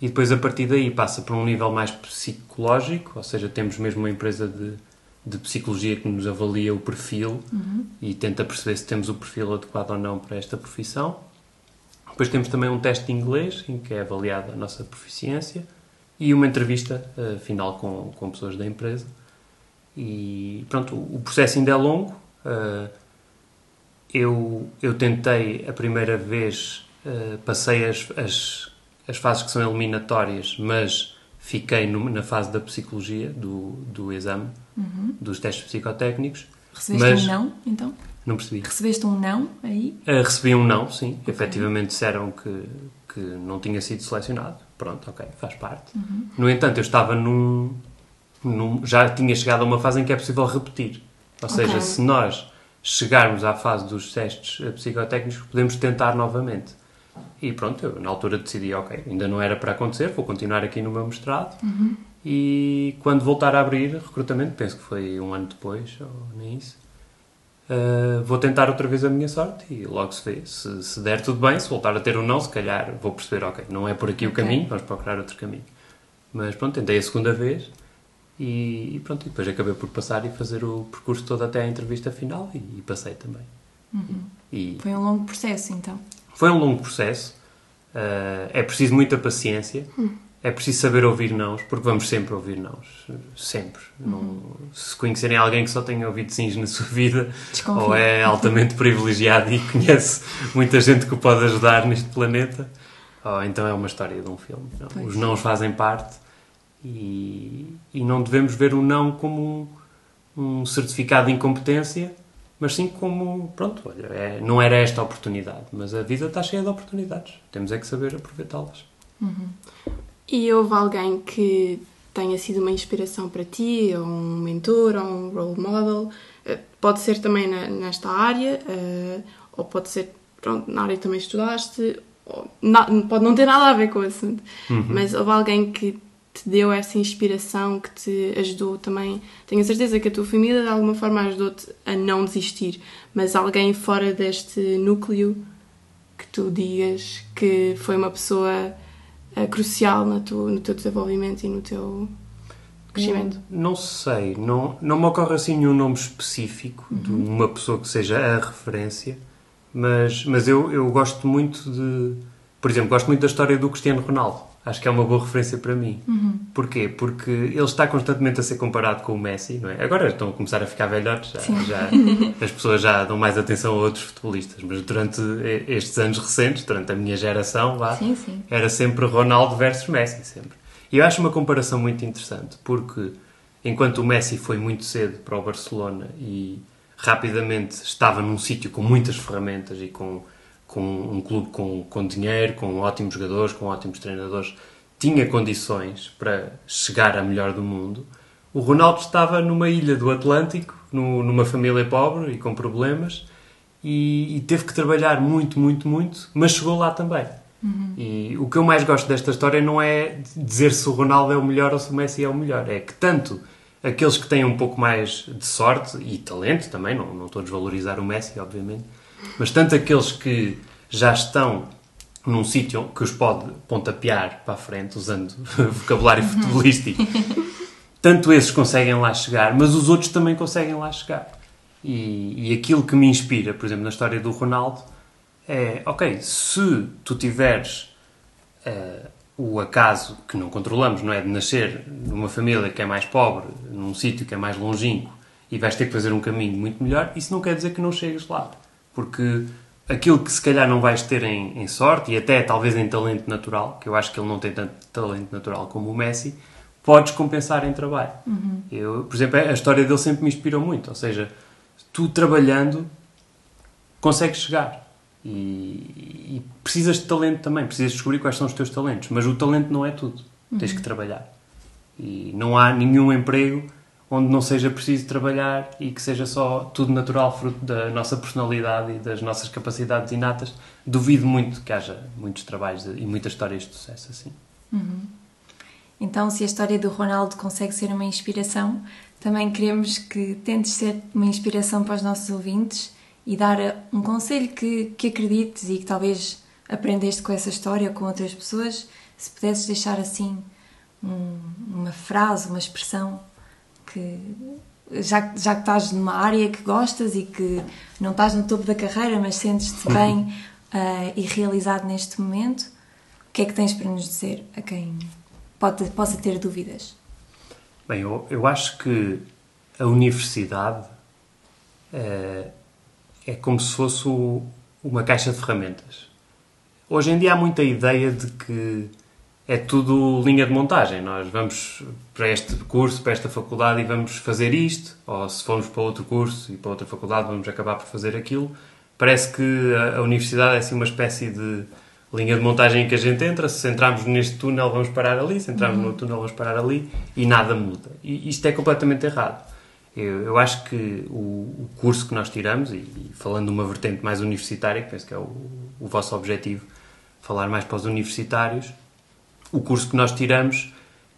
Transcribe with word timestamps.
E 0.00 0.08
depois, 0.08 0.30
a 0.30 0.36
partir 0.36 0.66
daí, 0.66 0.90
passa 0.90 1.22
para 1.22 1.34
um 1.34 1.44
nível 1.44 1.72
mais 1.72 1.90
psicológico, 1.90 3.12
ou 3.16 3.22
seja, 3.22 3.48
temos 3.48 3.78
mesmo 3.78 4.00
uma 4.02 4.10
empresa 4.10 4.46
de, 4.46 4.74
de 5.28 5.38
psicologia 5.38 5.96
que 5.96 6.08
nos 6.08 6.26
avalia 6.26 6.72
o 6.74 6.78
perfil 6.80 7.40
e 8.00 8.14
tenta 8.14 8.44
perceber 8.44 8.76
se 8.76 8.86
temos 8.86 9.08
o 9.08 9.14
perfil 9.14 9.54
adequado 9.54 9.90
ou 9.90 9.98
não 9.98 10.18
para 10.18 10.36
esta 10.36 10.56
profissão. 10.56 11.20
Depois 12.10 12.28
temos 12.28 12.48
também 12.48 12.68
um 12.70 12.78
teste 12.80 13.06
de 13.06 13.12
inglês, 13.12 13.64
em 13.68 13.78
que 13.78 13.94
é 13.94 14.00
avaliada 14.00 14.52
a 14.52 14.56
nossa 14.56 14.82
proficiência, 14.84 15.64
e 16.18 16.34
uma 16.34 16.46
entrevista 16.46 17.08
eh, 17.16 17.38
final 17.38 17.78
com, 17.78 18.10
com 18.16 18.30
pessoas 18.30 18.56
da 18.56 18.66
empresa. 18.66 19.06
E 19.96 20.64
pronto, 20.68 20.94
o 20.96 21.20
processo 21.22 21.58
ainda 21.58 21.70
é 21.70 21.74
longo. 21.76 22.14
eh, 22.44 22.88
eu, 24.12 24.68
eu 24.82 24.94
tentei 24.94 25.66
a 25.68 25.72
primeira 25.72 26.16
vez, 26.16 26.86
eh, 27.04 27.36
passei 27.44 27.84
as, 27.86 28.08
as, 28.16 28.72
as 29.06 29.16
fases 29.18 29.42
que 29.42 29.50
são 29.50 29.62
eliminatórias, 29.62 30.56
mas 30.58 31.14
fiquei 31.38 31.86
no- 31.86 32.08
na 32.08 32.22
fase 32.22 32.50
da 32.50 32.58
psicologia, 32.58 33.28
do, 33.30 33.72
do 33.92 34.12
exame, 34.12 34.48
dos 35.20 35.38
testes 35.40 35.64
psicotécnicos. 35.64 36.46
Recebeste 36.74 37.08
Mas- 37.10 37.24
um 37.24 37.26
não, 37.26 37.52
então? 37.66 37.94
Não 38.24 38.36
percebi. 38.36 38.60
Recebeste 38.60 39.06
um 39.06 39.18
não 39.18 39.48
aí? 39.62 39.98
Uh, 40.06 40.22
recebi 40.22 40.54
um 40.54 40.64
não, 40.64 40.90
sim. 40.90 41.18
Efetivamente 41.26 41.88
disseram 41.88 42.30
que, 42.30 42.64
que 43.12 43.20
não 43.20 43.58
tinha 43.58 43.80
sido 43.80 44.02
selecionado. 44.02 44.58
Pronto, 44.76 45.08
ok, 45.10 45.26
faz 45.38 45.54
parte. 45.54 45.92
No 46.36 46.48
entanto, 46.48 46.78
eu 46.78 46.82
estava 46.82 47.14
num, 47.14 47.74
num- 48.44 48.84
Já 48.86 49.08
tinha 49.08 49.34
chegado 49.34 49.62
a 49.62 49.64
uma 49.64 49.78
fase 49.80 50.00
em 50.00 50.04
que 50.04 50.12
é 50.12 50.16
possível 50.16 50.44
repetir. 50.44 51.02
Ou 51.42 51.48
seja, 51.48 51.70
Ok. 51.72 51.80
se 51.80 52.00
nós 52.02 52.46
chegarmos 52.82 53.42
à 53.44 53.54
fase 53.54 53.88
dos 53.88 54.12
testes 54.12 54.60
uh, 54.60 54.72
psicotécnicos, 54.72 55.42
podemos 55.50 55.74
tentar 55.76 56.14
novamente. 56.14 56.74
E 57.42 57.52
pronto, 57.52 57.84
eu 57.84 58.00
na 58.00 58.10
altura 58.10 58.38
decidi, 58.38 58.72
ok, 58.74 59.04
ainda 59.06 59.26
não 59.26 59.40
era 59.42 59.56
para 59.56 59.72
acontecer, 59.72 60.08
vou 60.08 60.24
continuar 60.24 60.62
aqui 60.62 60.80
no 60.82 60.90
meu 60.90 61.04
mestrado. 61.06 61.56
E 62.30 62.94
quando 63.00 63.24
voltar 63.24 63.54
a 63.54 63.60
abrir 63.60 63.94
recrutamento, 63.94 64.52
penso 64.54 64.76
que 64.76 64.82
foi 64.82 65.18
um 65.18 65.32
ano 65.32 65.46
depois, 65.46 65.98
ou 66.00 66.28
nem 66.36 66.58
isso, 66.58 66.76
Uh, 67.68 68.24
vou 68.24 68.38
tentar 68.38 68.70
outra 68.70 68.88
vez 68.88 69.04
a 69.04 69.10
minha 69.10 69.28
sorte 69.28 69.66
e 69.70 69.84
logo 69.84 70.10
se 70.10 70.24
vê. 70.24 70.40
Se, 70.46 70.82
se 70.82 71.00
der 71.00 71.20
tudo 71.20 71.38
bem, 71.38 71.60
se 71.60 71.68
voltar 71.68 71.94
a 71.94 72.00
ter 72.00 72.16
um 72.16 72.26
não, 72.26 72.40
se 72.40 72.48
calhar 72.48 72.94
vou 72.98 73.12
perceber, 73.12 73.44
ok, 73.44 73.66
não 73.68 73.86
é 73.86 73.92
por 73.92 74.08
aqui 74.08 74.26
o 74.26 74.32
caminho, 74.32 74.66
vamos 74.66 74.84
procurar 74.84 75.18
outro 75.18 75.36
caminho. 75.36 75.64
Mas 76.32 76.54
pronto, 76.54 76.76
tentei 76.76 76.96
a 76.96 77.02
segunda 77.02 77.30
vez 77.30 77.70
e, 78.40 78.96
e 78.96 79.00
pronto, 79.04 79.26
e 79.26 79.28
depois 79.28 79.46
acabei 79.46 79.74
por 79.74 79.86
passar 79.90 80.24
e 80.24 80.30
fazer 80.30 80.64
o 80.64 80.84
percurso 80.90 81.24
todo 81.24 81.44
até 81.44 81.60
à 81.60 81.68
entrevista 81.68 82.10
final 82.10 82.50
e, 82.54 82.56
e 82.56 82.82
passei 82.86 83.12
também. 83.12 83.42
E 84.50 84.78
Foi 84.80 84.92
um 84.92 85.04
longo 85.04 85.24
processo, 85.26 85.74
então. 85.74 86.00
foi 86.34 86.50
um 86.50 86.58
longo 86.58 86.80
processo, 86.80 87.34
uh, 87.94 88.48
é 88.50 88.62
preciso 88.62 88.94
muita 88.94 89.18
paciência, 89.18 89.86
é 90.42 90.50
preciso 90.52 90.80
saber 90.80 91.04
ouvir 91.04 91.32
nãos, 91.32 91.62
porque 91.62 91.84
vamos 91.84 92.08
sempre 92.08 92.32
ouvir 92.32 92.56
nãos, 92.58 93.06
sempre. 93.36 93.82
Não, 93.98 94.40
se 94.72 94.94
conhecerem 94.96 95.36
alguém 95.36 95.64
que 95.64 95.70
só 95.70 95.82
tenha 95.82 96.06
ouvido 96.06 96.30
sims 96.30 96.54
na 96.56 96.66
sua 96.66 96.86
vida, 96.86 97.30
Desconfio. 97.50 97.82
ou 97.82 97.94
é 97.94 98.22
altamente 98.22 98.74
privilegiado 98.74 99.52
e 99.52 99.58
conhece 99.72 100.22
muita 100.54 100.80
gente 100.80 101.06
que 101.06 101.14
o 101.14 101.16
pode 101.18 101.44
ajudar 101.44 101.86
neste 101.86 102.08
planeta, 102.10 102.70
ou 103.24 103.42
então 103.42 103.66
é 103.66 103.72
uma 103.72 103.86
história 103.88 104.20
de 104.22 104.28
um 104.30 104.36
filme. 104.36 104.68
Não. 104.94 105.04
Os 105.04 105.16
nãos 105.16 105.40
fazem 105.40 105.72
parte 105.72 106.16
e, 106.84 107.76
e 107.92 108.04
não 108.04 108.22
devemos 108.22 108.54
ver 108.54 108.74
o 108.74 108.80
não 108.80 109.10
como 109.12 109.68
um, 110.36 110.60
um 110.60 110.66
certificado 110.66 111.26
de 111.26 111.32
incompetência, 111.32 112.14
mas 112.60 112.74
sim 112.76 112.86
como, 112.88 113.52
pronto, 113.56 113.82
olha, 113.86 114.06
é- 114.06 114.40
não 114.40 114.62
era 114.62 114.76
esta 114.76 115.00
a 115.00 115.04
oportunidade, 115.04 115.66
mas 115.72 115.92
a 115.94 116.02
vida 116.02 116.26
está 116.26 116.42
cheia 116.44 116.62
de 116.62 116.68
oportunidades. 116.68 117.34
Temos 117.50 117.72
é 117.72 117.78
que 117.78 117.86
saber 117.86 118.14
aproveitá-las. 118.14 118.84
E 120.30 120.52
houve 120.52 120.74
alguém 120.74 121.20
que 121.20 121.80
tenha 122.12 122.36
sido 122.38 122.60
uma 122.60 122.70
inspiração 122.70 123.28
para 123.28 123.44
ti, 123.44 123.92
ou 123.96 124.04
um 124.04 124.36
mentor, 124.36 124.96
ou 124.96 125.04
um 125.04 125.28
role 125.30 125.60
model? 125.60 126.10
Eh, 126.44 126.58
Pode 126.80 127.00
ser 127.00 127.18
também 127.20 127.48
na- 127.48 127.68
nesta 127.68 128.08
área, 128.08 128.60
eh, 128.68 129.20
ou 129.56 129.64
pode 129.64 129.88
ser 129.88 130.14
pronto, 130.40 130.70
na 130.70 130.82
área 130.82 130.96
que 130.96 131.02
também 131.02 131.18
estudaste, 131.18 131.98
na- 132.62 132.86
pode 133.08 133.24
não 133.24 133.34
ter 133.34 133.46
nada 133.46 133.66
a 133.66 133.72
ver 133.72 133.88
com 133.90 133.98
o 134.00 134.02
assunto. 134.02 134.42
Mas 134.88 135.12
houve 135.14 135.30
alguém 135.30 135.72
que 135.72 135.98
te 136.32 136.48
deu 136.48 136.70
essa 136.70 136.96
inspiração, 136.98 137.80
que 137.80 137.90
te 137.90 138.32
ajudou 138.38 138.78
também. 138.78 139.20
Tenho 139.46 139.60
a 139.60 139.64
certeza 139.64 139.98
que 139.98 140.06
a 140.06 140.10
tua 140.10 140.24
família 140.24 140.62
de 140.62 140.68
alguma 140.68 140.94
forma 140.94 141.20
ajudou-te 141.22 141.66
a 141.84 141.96
não 141.96 142.24
desistir, 142.24 142.80
mas 143.12 143.34
alguém 143.34 143.72
fora 143.72 144.12
deste 144.14 144.60
núcleo 144.78 145.36
que 146.16 146.26
tu 146.28 146.48
digas 146.50 147.22
que 147.34 147.74
foi 147.78 147.96
uma 147.96 148.10
pessoa 148.10 148.72
eh, 149.42 149.46
crucial 149.46 150.04
na 150.04 150.20
tu- 150.20 150.48
no 150.48 150.60
teu 150.60 150.74
desenvolvimento 150.74 151.42
e 151.44 151.48
no 151.48 151.60
teu 151.60 152.08
crescimento. 152.92 153.38
Não 153.50 153.76
sei, 153.76 154.34
não, 154.36 154.76
não 154.80 154.98
me 154.98 155.06
ocorre 155.06 155.34
assim 155.34 155.56
nenhum 155.56 155.74
nome 155.74 155.94
específico 155.94 156.84
de 156.90 157.10
uma 157.12 157.48
pessoa 157.48 157.78
que 157.78 157.88
seja 157.88 158.18
a 158.18 158.36
referência, 158.38 159.18
mas, 159.72 160.24
mas 160.24 160.48
eu, 160.48 160.72
eu 160.72 160.90
gosto 160.90 161.26
muito 161.26 161.70
de. 161.70 162.14
Por 162.60 162.70
exemplo, 162.70 162.90
gosto 162.90 163.06
muito 163.06 163.20
da 163.20 163.26
história 163.26 163.56
do 163.56 163.68
Cristiano 163.70 164.00
Ronaldo. 164.02 164.40
Acho 164.68 164.80
que 164.80 164.86
é 164.88 164.90
uma 164.90 165.04
boa 165.04 165.24
referência 165.24 165.58
para 165.58 165.74
mim. 165.74 166.00
Porquê? 166.54 166.88
Porque 166.88 167.30
ele 167.30 167.62
está 167.64 167.86
constantemente 167.86 168.40
a 168.40 168.42
ser 168.42 168.56
comparado 168.56 169.02
com 169.02 169.12
o 169.14 169.18
Messi, 169.18 169.58
não 169.58 169.70
é? 169.70 169.82
Agora 169.82 170.08
estão 170.08 170.30
a 170.30 170.32
começar 170.32 170.62
a 170.62 170.66
ficar 170.66 170.86
velhotes, 170.86 171.30
já, 171.32 171.40
já- 171.62 171.90
as 172.44 172.50
pessoas 172.50 172.80
já 172.82 173.04
dão 173.04 173.16
mais 173.16 173.38
atenção 173.38 173.74
a 173.74 173.76
outros 173.78 174.04
futebolistas, 174.04 174.62
mas 174.62 174.80
durante 174.82 175.20
estes 175.66 175.96
anos 175.98 176.18
recentes, 176.18 176.64
durante 176.64 176.90
a 176.92 176.94
minha 176.96 177.16
geração, 177.16 177.78
vá, 177.78 177.94
Sim, 177.96 178.14
sim. 178.16 178.42
era 178.50 178.68
sempre 178.68 179.06
Ronaldo 179.06 179.56
versus 179.56 179.88
Messi, 179.88 180.24
sempre. 180.24 180.52
E 180.90 180.98
eu 180.98 181.04
acho 181.04 181.20
uma 181.20 181.30
comparação 181.30 181.78
muito 181.78 182.04
interessante, 182.04 182.56
porque 182.64 183.12
enquanto 183.64 183.98
o 183.98 184.04
Messi 184.04 184.38
foi 184.38 184.56
muito 184.56 184.84
cedo 184.84 185.18
para 185.18 185.36
o 185.38 185.42
Barcelona 185.42 186.08
e 186.18 186.60
rapidamente 186.96 187.72
estava 187.82 188.20
num 188.20 188.36
sítio 188.38 188.70
com 188.70 188.82
muitas 188.82 189.16
ferramentas 189.16 189.78
e 189.80 189.86
com, 189.88 190.22
com 190.68 190.80
um 190.80 191.20
clube 191.20 191.48
com, 191.48 191.82
com 191.90 192.06
dinheiro, 192.06 192.52
com 192.54 192.78
ótimos 192.78 193.14
jogadores, 193.14 193.52
com 193.52 193.66
ótimos 193.66 193.98
treinadores, 193.98 194.54
tinha 194.98 195.26
condições 195.26 196.14
para 196.18 196.52
chegar 196.66 197.16
a 197.18 197.22
melhor 197.22 197.52
do 197.52 197.62
mundo, 197.62 198.06
o 198.54 198.60
Ronaldo 198.60 199.00
estava 199.00 199.40
numa 199.40 199.68
ilha 199.68 199.96
do 199.96 200.10
Atlântico, 200.10 200.74
no- 200.92 201.22
numa 201.22 201.44
família 201.44 201.84
pobre 201.84 202.32
e 202.34 202.38
com 202.38 202.54
problemas, 202.54 203.26
e, 203.82 204.36
e 204.36 204.40
teve 204.40 204.64
que 204.64 204.74
trabalhar 204.74 205.20
muito, 205.20 205.58
muito, 205.58 205.88
muito, 205.88 206.28
mas 206.34 206.52
chegou 206.52 206.78
lá 206.78 206.90
também. 206.90 207.24
E 207.96 208.36
o 208.38 208.48
que 208.48 208.56
eu 208.56 208.62
mais 208.62 208.84
gosto 208.84 209.08
desta 209.08 209.30
história 209.32 209.60
não 209.60 209.80
é 209.82 210.20
dizer 210.36 210.72
se 210.72 210.88
o 210.88 210.92
Ronaldo 210.92 211.32
é 211.32 211.36
o 211.36 211.44
melhor 211.44 211.72
ou 211.72 211.78
se 211.78 211.90
o 211.90 211.94
Messi 211.94 212.22
é 212.22 212.28
o 212.28 212.34
melhor, 212.34 212.68
é 212.68 212.78
que 212.78 212.92
tanto 212.94 213.40
aqueles 213.82 214.16
que 214.16 214.28
têm 214.28 214.44
um 214.44 214.56
pouco 214.56 214.80
mais 214.80 215.24
de 215.28 215.44
sorte 215.44 215.96
e 215.98 216.18
talento 216.18 216.70
também, 216.70 216.94
não, 216.96 217.12
não 217.14 217.26
estou 217.26 217.40
a 217.40 217.42
desvalorizar 217.42 217.98
o 217.98 218.04
Messi, 218.04 218.38
obviamente, 218.38 218.84
mas 219.38 219.50
tanto 219.50 219.74
aqueles 219.74 220.12
que 220.12 220.58
já 220.88 221.12
estão 221.12 221.68
num 222.26 222.44
sítio 222.44 222.90
que 222.94 223.02
os 223.02 223.10
pode 223.10 223.50
pontapear 223.66 224.42
para 224.44 224.54
a 224.54 224.56
frente, 224.56 224.98
usando 224.98 225.34
vocabulário 225.72 226.24
futebolístico, 226.24 227.06
tanto 228.02 228.32
esses 228.32 228.50
conseguem 228.50 228.94
lá 228.94 229.12
chegar, 229.14 229.54
mas 229.56 229.74
os 229.74 229.88
outros 229.88 230.10
também 230.10 230.34
conseguem 230.34 230.74
lá 230.74 230.90
chegar. 230.92 231.38
E, 231.82 232.50
e 232.50 232.54
aquilo 232.54 232.82
que 232.82 232.96
me 232.96 233.06
inspira, 233.06 233.54
por 233.54 233.66
exemplo, 233.66 233.84
na 233.84 233.90
história 233.90 234.18
do 234.20 234.30
Ronaldo, 234.30 234.82
é, 235.48 235.82
ok, 235.86 236.20
se 236.20 236.86
tu 237.04 237.14
tiveres 237.14 237.88
eh, 238.64 239.06
o 239.38 239.60
acaso 239.60 240.18
que 240.26 240.36
não 240.36 240.50
controlamos, 240.50 241.00
não 241.00 241.12
é? 241.12 241.20
De 241.20 241.28
nascer 241.28 241.84
numa 241.88 242.28
família 242.28 242.68
que 242.70 242.82
é 242.82 242.84
mais 242.84 243.04
pobre, 243.04 243.46
num 243.70 243.94
sítio 243.94 244.26
que 244.26 244.34
é 244.34 244.36
mais 244.36 244.58
longínquo 244.58 245.12
e 245.50 245.56
vais 245.56 245.76
ter 245.76 245.86
que 245.86 245.92
fazer 245.92 246.12
um 246.12 246.20
caminho 246.20 246.58
muito 246.58 246.82
melhor, 246.82 247.12
isso 247.14 247.32
não 247.32 247.40
quer 247.40 247.54
dizer 247.54 247.72
que 247.72 247.80
não 247.80 247.92
chegues 247.92 248.26
lá. 248.26 248.50
Porque 248.94 249.44
aquilo 249.88 250.18
que 250.18 250.30
se 250.30 250.40
calhar 250.42 250.68
não 250.68 250.80
vais 250.80 251.02
ter 251.02 251.22
em, 251.22 251.60
em 251.60 251.66
sorte 251.66 252.12
e 252.12 252.16
até 252.16 252.42
talvez 252.42 252.76
em 252.76 252.88
talento 252.88 253.28
natural, 253.28 253.78
que 253.80 253.88
eu 253.88 253.94
acho 253.94 254.12
que 254.12 254.20
ele 254.20 254.28
não 254.28 254.38
tem 254.38 254.52
tanto 254.52 254.72
talento 254.92 255.32
natural 255.32 255.66
como 255.66 255.90
o 255.90 255.96
Messi, 255.96 256.34
podes 256.82 257.12
compensar 257.12 257.66
em 257.66 257.72
trabalho. 257.72 258.12
Eu, 258.70 259.04
por 259.04 259.16
exemplo, 259.16 259.38
a 259.38 259.52
história 259.52 259.84
dele 259.84 259.98
sempre 259.98 260.22
me 260.22 260.28
inspirou 260.28 260.60
muito. 260.60 260.88
Ou 260.88 260.94
seja, 260.94 261.30
tu 261.92 262.08
trabalhando 262.08 262.86
consegues 264.00 264.40
chegar. 264.40 264.86
E, 265.24 265.28
e 266.36 266.42
precisas 266.62 266.96
de 266.96 267.06
talento 267.06 267.40
também, 267.42 267.66
precisas 267.66 267.92
descobrir 267.92 268.18
quais 268.18 268.36
são 268.36 268.46
os 268.46 268.52
teus 268.52 268.70
talentos. 268.70 269.08
Mas 269.10 269.26
o 269.26 269.34
talento 269.34 269.70
não 269.70 269.84
é 269.84 269.90
tudo. 269.90 270.22
Tens 270.58 270.72
que 270.72 270.80
trabalhar. 270.80 271.30
E 271.98 272.32
não 272.34 272.56
há 272.56 272.72
nenhum 272.72 273.12
emprego 273.12 273.66
onde 274.10 274.32
não 274.32 274.40
seja 274.40 274.70
preciso 274.70 275.06
trabalhar 275.06 275.70
e 275.78 275.90
que 275.90 276.00
seja 276.00 276.24
só 276.24 276.60
tudo 276.72 276.92
natural, 276.92 277.38
fruto 277.38 277.62
da 277.64 277.90
nossa 277.90 278.16
personalidade 278.16 278.92
e 278.92 278.98
das 278.98 279.20
nossas 279.20 279.48
capacidades 279.48 280.12
inatas. 280.12 280.54
Duvido 280.86 281.26
muito 281.26 281.60
que 281.60 281.72
haja 281.72 282.02
muitos 282.16 282.42
trabalhos 282.44 282.86
e 282.86 283.04
muitas 283.04 283.32
histórias 283.32 283.64
de 283.64 283.74
sucesso 283.74 284.08
assim. 284.10 284.32
Então, 286.00 286.30
se 286.30 286.42
a 286.42 286.46
história 286.46 286.78
do 286.78 286.88
Ronaldo 286.88 287.36
consegue 287.36 287.74
ser 287.74 287.86
uma 287.86 288.04
inspiração, 288.04 288.80
também 289.20 289.50
queremos 289.50 289.98
que 289.98 290.36
tentes 290.36 290.72
ser 290.72 291.02
uma 291.14 291.26
inspiração 291.26 291.82
para 291.82 291.96
os 291.96 292.02
nossos 292.02 292.30
ouvintes 292.30 292.92
e 293.26 293.36
dar 293.36 293.58
eh, 293.60 293.76
um 293.92 294.00
conselho 294.00 294.48
que, 294.48 294.94
que 294.96 295.08
acredites 295.08 295.68
e 295.68 295.78
que 295.78 295.84
talvez 295.84 296.42
aprendeste 296.68 297.20
com 297.20 297.32
essa 297.32 297.48
história 297.48 297.88
ou 297.88 297.94
com 297.94 298.04
outras 298.04 298.32
pessoas. 298.32 298.88
Se 299.16 299.28
pudesses 299.30 299.66
deixar 299.66 299.98
assim 299.98 300.38
um- 301.02 301.38
uma 301.68 301.92
frase, 301.92 302.48
uma 302.48 302.58
expressão 302.58 303.20
que 303.92 304.18
já, 305.02 305.34
já 305.36 305.54
que 305.54 305.60
estás 305.60 305.92
numa 305.92 306.14
área 306.14 306.48
que 306.50 306.62
gostas 306.62 307.14
e 307.14 307.22
que 307.24 307.62
não 308.00 308.12
estás 308.12 308.34
no 308.34 308.44
topo 308.44 308.64
da 308.64 308.74
carreira, 308.74 309.18
mas 309.20 309.34
sentes-te 309.36 309.86
bem 309.92 310.32
ah, 310.72 311.12
e 311.16 311.22
realizado 311.22 311.86
neste 311.86 312.20
momento, 312.20 312.62
o 312.62 313.32
que 313.32 313.42
é 313.42 313.44
que 313.44 313.52
tens 313.52 313.72
para 313.72 313.90
nos 313.90 314.04
dizer 314.04 314.44
a 314.56 314.62
quem 314.62 314.98
pode, 315.58 315.84
possa 315.90 316.16
ter 316.16 316.38
dúvidas? 316.38 316.94
Bem, 317.88 318.00
eu, 318.02 318.26
eu 318.30 318.46
acho 318.46 318.78
que 318.78 319.20
a 319.78 319.86
universidade 319.86 320.86
eh, 321.92 322.48
é 323.26 323.34
como 323.34 323.58
se 323.60 323.72
fosse 323.74 324.06
o- 324.08 324.42
uma 324.82 325.02
caixa 325.02 325.32
de 325.32 325.38
ferramentas. 325.38 326.08
Hoje 326.88 327.10
em 327.10 327.18
dia 327.18 327.32
há 327.32 327.36
muita 327.36 327.62
ideia 327.62 328.10
de 328.10 328.26
que 328.32 328.90
é 329.48 329.56
tudo 329.56 330.20
linha 330.22 330.44
de 330.44 330.52
montagem. 330.52 331.00
Nós 331.00 331.26
vamos 331.28 331.82
para 332.12 332.28
este 332.28 332.54
curso, 332.56 333.02
para 333.02 333.12
esta 333.12 333.30
faculdade 333.30 333.80
e 333.80 333.84
vamos 333.84 334.18
fazer 334.18 334.52
isto, 334.52 334.94
ou 335.06 335.26
se 335.26 335.42
formos 335.42 335.66
para 335.68 335.82
outro 335.82 336.04
curso 336.04 336.52
e 336.52 336.56
para 336.56 336.70
outra 336.70 336.86
faculdade 336.86 337.28
vamos 337.28 337.48
acabar 337.48 337.76
por 337.76 337.86
fazer 337.86 338.14
aquilo. 338.14 338.54
Parece 338.98 339.34
que 339.34 339.74
a, 339.96 340.02
universidade 340.02 340.56
é 340.56 340.58
assim 340.58 340.74
uma 340.74 340.84
espécie 340.84 341.30
de 341.30 341.64
linha 342.12 342.36
de 342.36 342.42
montagem 342.42 342.84
em 342.84 342.88
que 342.88 342.94
a 342.94 342.98
gente 342.98 343.24
entra. 343.24 343.48
Se 343.48 343.66
entrarmos 343.70 344.04
neste 344.04 344.36
túnel, 344.36 344.70
vamos 344.70 344.90
parar 344.90 345.18
ali, 345.18 345.40
se 345.40 345.50
entrarmos 345.50 345.82
no 345.82 345.94
túnel, 345.94 346.16
vamos 346.16 346.32
parar 346.32 346.58
ali 346.58 346.90
e 347.16 347.24
nada 347.24 347.54
muda. 347.54 347.90
E 348.04 348.28
isto 348.28 348.46
é 348.46 348.52
completamente 348.52 349.06
errado. 349.06 349.42
Eu, 349.96 350.24
eu 350.24 350.36
acho 350.36 350.64
que 350.64 351.06
o, 351.08 351.16
o 351.16 351.70
curso 351.76 352.06
que 352.06 352.14
nós 352.14 352.28
tiramos, 352.28 352.70
e, 352.70 352.76
e 352.76 353.10
falando 353.14 353.46
de 353.46 353.52
uma 353.52 353.64
vertente 353.64 354.04
mais 354.04 354.20
universitária, 354.20 354.82
que 354.82 354.90
penso 354.90 355.06
que 355.06 355.14
é 355.14 355.18
o, 355.18 355.30
o 355.80 355.86
vosso 355.86 356.14
objetivo, 356.14 356.66
falar 357.22 357.48
mais 357.48 357.64
para 357.64 357.76
os 357.76 357.86
universitários, 357.86 358.72
o 359.52 359.60
curso 359.60 359.88
que 359.88 359.96
nós 359.96 360.12
tiramos 360.12 360.72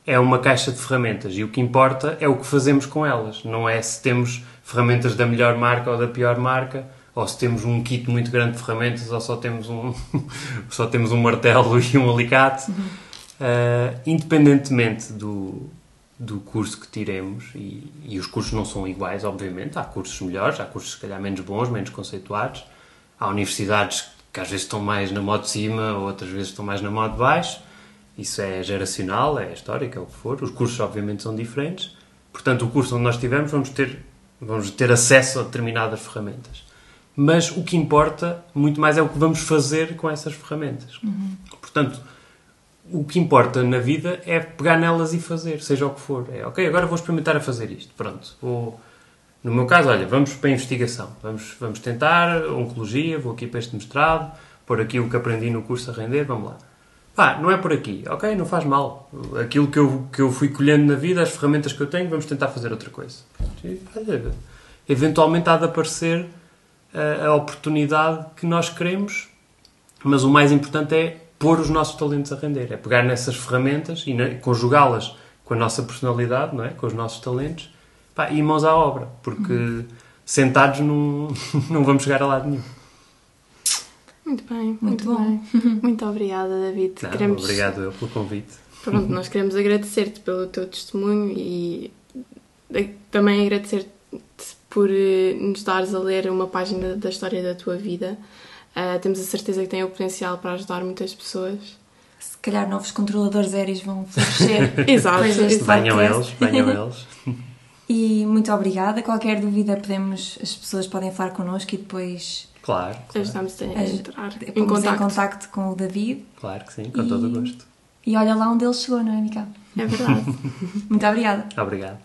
é 0.06 0.18
uma 0.18 0.38
caixa 0.38 0.72
de 0.72 0.78
ferramentas 0.78 1.34
e 1.34 1.44
o 1.44 1.48
que 1.48 1.60
importa 1.60 2.16
é 2.20 2.28
o 2.28 2.36
que 2.36 2.46
fazemos 2.46 2.86
com 2.86 3.04
elas. 3.04 3.44
Não 3.44 3.68
é 3.68 3.80
se 3.82 4.02
temos 4.02 4.42
ferramentas 4.62 5.14
da 5.14 5.26
melhor 5.26 5.56
marca 5.56 5.90
ou 5.90 5.98
da 5.98 6.06
pior 6.06 6.38
marca, 6.38 6.86
ou 7.14 7.26
se 7.26 7.38
temos 7.38 7.64
um 7.64 7.82
kit 7.82 8.08
muito 8.08 8.30
grande 8.30 8.56
de 8.56 8.62
ferramentas 8.62 9.10
ou 9.10 9.20
só 9.20 9.36
temos 9.36 9.68
um, 9.68 9.94
só 10.70 10.86
temos 10.86 11.12
um 11.12 11.20
martelo 11.20 11.78
e 11.80 11.98
um 11.98 12.10
alicate. 12.10 12.70
Uh, 12.70 13.98
independentemente 14.04 15.12
do, 15.14 15.70
do 16.18 16.40
curso 16.40 16.78
que 16.78 16.86
tiremos, 16.86 17.46
e, 17.54 17.90
e 18.04 18.18
os 18.18 18.26
cursos 18.26 18.52
não 18.52 18.64
são 18.64 18.86
iguais, 18.86 19.24
obviamente, 19.24 19.78
há 19.78 19.82
cursos 19.82 20.20
melhores, 20.20 20.60
há 20.60 20.64
cursos 20.66 20.92
se 20.92 20.98
calhar 20.98 21.18
menos 21.18 21.40
bons, 21.40 21.70
menos 21.70 21.88
conceituados, 21.88 22.64
há 23.18 23.28
universidades 23.28 24.10
que 24.30 24.38
às 24.38 24.50
vezes 24.50 24.64
estão 24.64 24.80
mais 24.80 25.10
na 25.10 25.22
modo 25.22 25.42
de 25.44 25.50
cima, 25.50 25.92
outras 25.92 26.30
vezes 26.30 26.48
estão 26.48 26.64
mais 26.64 26.82
na 26.82 26.90
modo 26.90 27.12
de 27.12 27.18
baixo. 27.18 27.60
Isso 28.20 28.42
é 28.42 28.62
geracional, 28.62 29.38
é 29.38 29.52
histórico, 29.52 29.98
é 29.98 30.02
o 30.02 30.04
que 30.04 30.14
for. 30.14 30.42
Os 30.42 30.50
cursos, 30.50 30.78
obviamente, 30.78 31.22
são 31.22 31.35
diferentes. 31.35 31.96
Portanto, 32.30 32.66
o 32.66 32.68
curso 32.68 32.94
onde 32.94 33.04
nós 33.04 33.14
estivermos, 33.14 33.50
vamos 33.50 33.70
ter, 33.70 34.04
vamos 34.38 34.70
ter 34.70 34.92
acesso 34.92 35.40
a 35.40 35.42
determinadas 35.42 36.00
ferramentas. 36.00 36.64
Mas 37.16 37.50
o 37.50 37.64
que 37.64 37.76
importa 37.78 38.44
muito 38.54 38.78
mais 38.78 38.98
é 38.98 39.02
o 39.02 39.09
que 39.09 39.18
vamos 39.18 39.40
fazer 39.40 39.96
com 39.96 40.09
essas 40.09 40.35
ferramentas. 40.35 41.00
Portanto, 41.61 41.98
o 42.92 43.04
que 43.04 43.18
importa 43.18 43.62
na 43.62 43.78
vida 43.78 44.20
é 44.26 44.38
pegar 44.38 44.78
nelas 44.78 45.14
e 45.14 45.18
fazer, 45.18 45.62
seja 45.62 45.87
o 45.87 45.94
que 45.94 46.00
for. 46.00 46.26
É, 46.30 46.46
ok, 46.46 46.66
agora 46.66 46.87
vou 46.87 46.96
experimentar 46.96 47.37
a 47.37 47.40
fazer 47.40 47.70
isto. 47.70 47.94
Pronto, 47.94 48.37
vou... 48.40 48.78
No 49.42 49.54
meu 49.54 49.64
caso, 49.64 49.88
olha, 49.88 50.06
vamos 50.06 50.35
para 50.35 50.50
a 50.50 50.52
investigação. 50.52 51.16
Vamos, 51.22 51.56
vamos 51.59 51.78
tentar 51.80 52.44
oncologia, 52.48 53.18
vou 53.18 53.33
aqui 53.33 53.46
para 53.46 53.61
este 53.61 53.74
mestrado, 53.74 54.30
pôr 54.66 54.80
aqui 54.80 55.00
o 55.00 55.09
que 55.09 55.16
aprendi 55.16 55.48
no 55.48 55.62
curso 55.62 55.90
a 55.90 55.94
render, 55.94 56.24
vamos 56.24 56.50
lá. 56.50 56.59
Pá, 57.20 57.37
não 57.38 57.50
é 57.50 57.59
por 57.59 57.70
aqui. 57.70 58.02
Ok, 58.09 58.35
não 58.35 58.46
faz 58.46 58.64
mal. 58.64 59.11
Aquilo 59.38 59.66
que 59.66 59.78
eu, 59.78 60.06
que 60.11 60.22
eu 60.22 60.33
fui 60.33 60.48
colhendo 60.48 60.87
na 60.90 60.98
vida, 60.98 61.20
as 61.20 61.28
ferramentas 61.28 61.70
que 61.70 61.78
eu 61.83 61.87
tenho, 61.87 62.09
vamos 62.09 62.24
tentar 62.24 62.48
fazer 62.48 62.72
outra 62.72 62.88
coisa. 62.88 63.18
E, 63.62 63.78
olha, 63.94 64.30
eventualmente 64.88 65.46
há 65.50 65.59
de 65.59 65.66
aparecer 65.66 66.24
a, 66.94 67.26
a 67.26 67.35
oportunidade 67.35 68.24
que 68.37 68.46
nós 68.46 68.70
queremos, 68.70 69.28
mas 70.02 70.24
o 70.24 70.30
mais 70.30 70.50
importante 70.50 70.94
é 70.94 71.18
pôr 71.38 71.61
os 71.61 71.68
nossos 71.68 71.94
talentos 71.96 72.33
a 72.33 72.37
render. 72.37 72.72
É 72.72 72.78
pegar 72.78 73.02
nessas 73.02 73.37
ferramentas 73.37 74.04
e 74.06 74.14
na- 74.14 74.37
conjugá-las 74.37 75.14
com 75.44 75.52
a 75.52 75.56
nossa 75.59 75.83
personalidade, 75.83 76.56
não 76.56 76.64
é? 76.64 76.70
com 76.70 76.87
os 76.87 76.94
nossos 76.94 77.20
talentos, 77.20 77.70
pá, 78.14 78.30
e 78.30 78.42
mãos 78.42 78.64
à 78.64 78.74
obra. 78.74 79.09
Porque 79.22 79.85
sentados 80.24 80.80
não, 80.80 81.28
não 81.68 81.85
vamos 81.85 82.02
chegar 82.02 82.22
a 82.22 82.26
lado 82.26 82.48
nenhum. 82.48 82.62
Muito 84.30 84.44
bem, 84.48 84.78
Muito 84.80 84.82
muito, 84.82 85.04
bom. 85.04 85.16
bem. 85.24 85.80
Muito 85.82 86.06
obrigada, 86.06 86.60
David. 86.60 86.94
Não, 87.02 87.10
Queremos- 87.10 87.42
Obrigado 87.42 87.80
eu 87.82 87.92
pelo 87.92 88.10
convite. 88.10 88.52
Pronto, 88.84 89.08
nós 89.08 89.28
queremos 89.28 89.54
agradecer-te 89.56 90.20
pelo 90.20 90.46
teu 90.46 90.66
testemunho 90.66 91.32
e 91.36 91.90
também 93.10 93.42
agradecer-te 93.44 93.90
por 94.70 94.88
eh, 94.90 95.34
nos 95.38 95.62
dares 95.64 95.92
a 95.94 95.98
ler 95.98 96.30
uma 96.30 96.46
página 96.46 96.94
da 96.94 97.10
história 97.10 97.42
da 97.42 97.54
tua 97.54 97.76
vida. 97.76 98.16
Ah, 98.74 98.98
temos 99.02 99.18
a 99.18 99.24
certeza 99.24 99.62
que 99.62 99.68
tem 99.68 99.82
o 99.82 99.88
potencial 99.88 100.38
para 100.38 100.52
ajudar 100.52 100.84
muitas 100.84 101.12
pessoas. 101.12 101.58
se 102.20 102.38
calhar 102.38 102.68
novos 102.70 102.90
controladores 102.92 103.52
aéreos 103.52 103.80
vão 103.82 104.06
florescer. 104.06 104.72
Exato, 104.88 105.24
Venham 105.64 106.00
eles, 106.00 106.28
venham 106.38 106.70
eles. 106.70 107.06
E 107.88 108.24
muito 108.26 108.52
obrigada. 108.52 109.02
Qualquer 109.02 109.40
dúvida 109.40 109.76
podemos, 109.76 110.38
as 110.40 110.54
pessoas 110.54 110.86
podem 110.86 111.10
falar 111.10 111.30
connosco 111.32 111.74
e 111.74 111.78
depois 111.78 112.48
Claro, 112.62 112.96
claro, 113.08 113.28
a 113.78 113.80
aj- 113.80 113.94
entrar 114.00 114.30
em 114.42 114.52
pomos 114.52 114.68
contacto. 114.72 114.94
em 114.94 114.98
contacto 115.08 115.48
com 115.48 115.70
o 115.70 115.74
David. 115.74 116.24
claro 116.38 116.64
que 116.64 116.72
sim, 116.72 116.84
com 116.90 117.06
todo 117.08 117.24
o 117.24 117.28
E- 117.28 117.32
gosto. 117.40 117.66
E 118.06 118.16
olha 118.16 118.34
lá 118.34 118.50
onde 118.50 118.64
ele 118.64 118.74
chegou, 118.74 119.02
não 119.02 119.12
é, 119.12 119.20
Mica? 119.20 119.46
É 119.76 119.86
verdade. 119.86 120.24
Muito 120.88 121.06
obrigada. 121.06 121.48
Obrigado. 121.60 121.98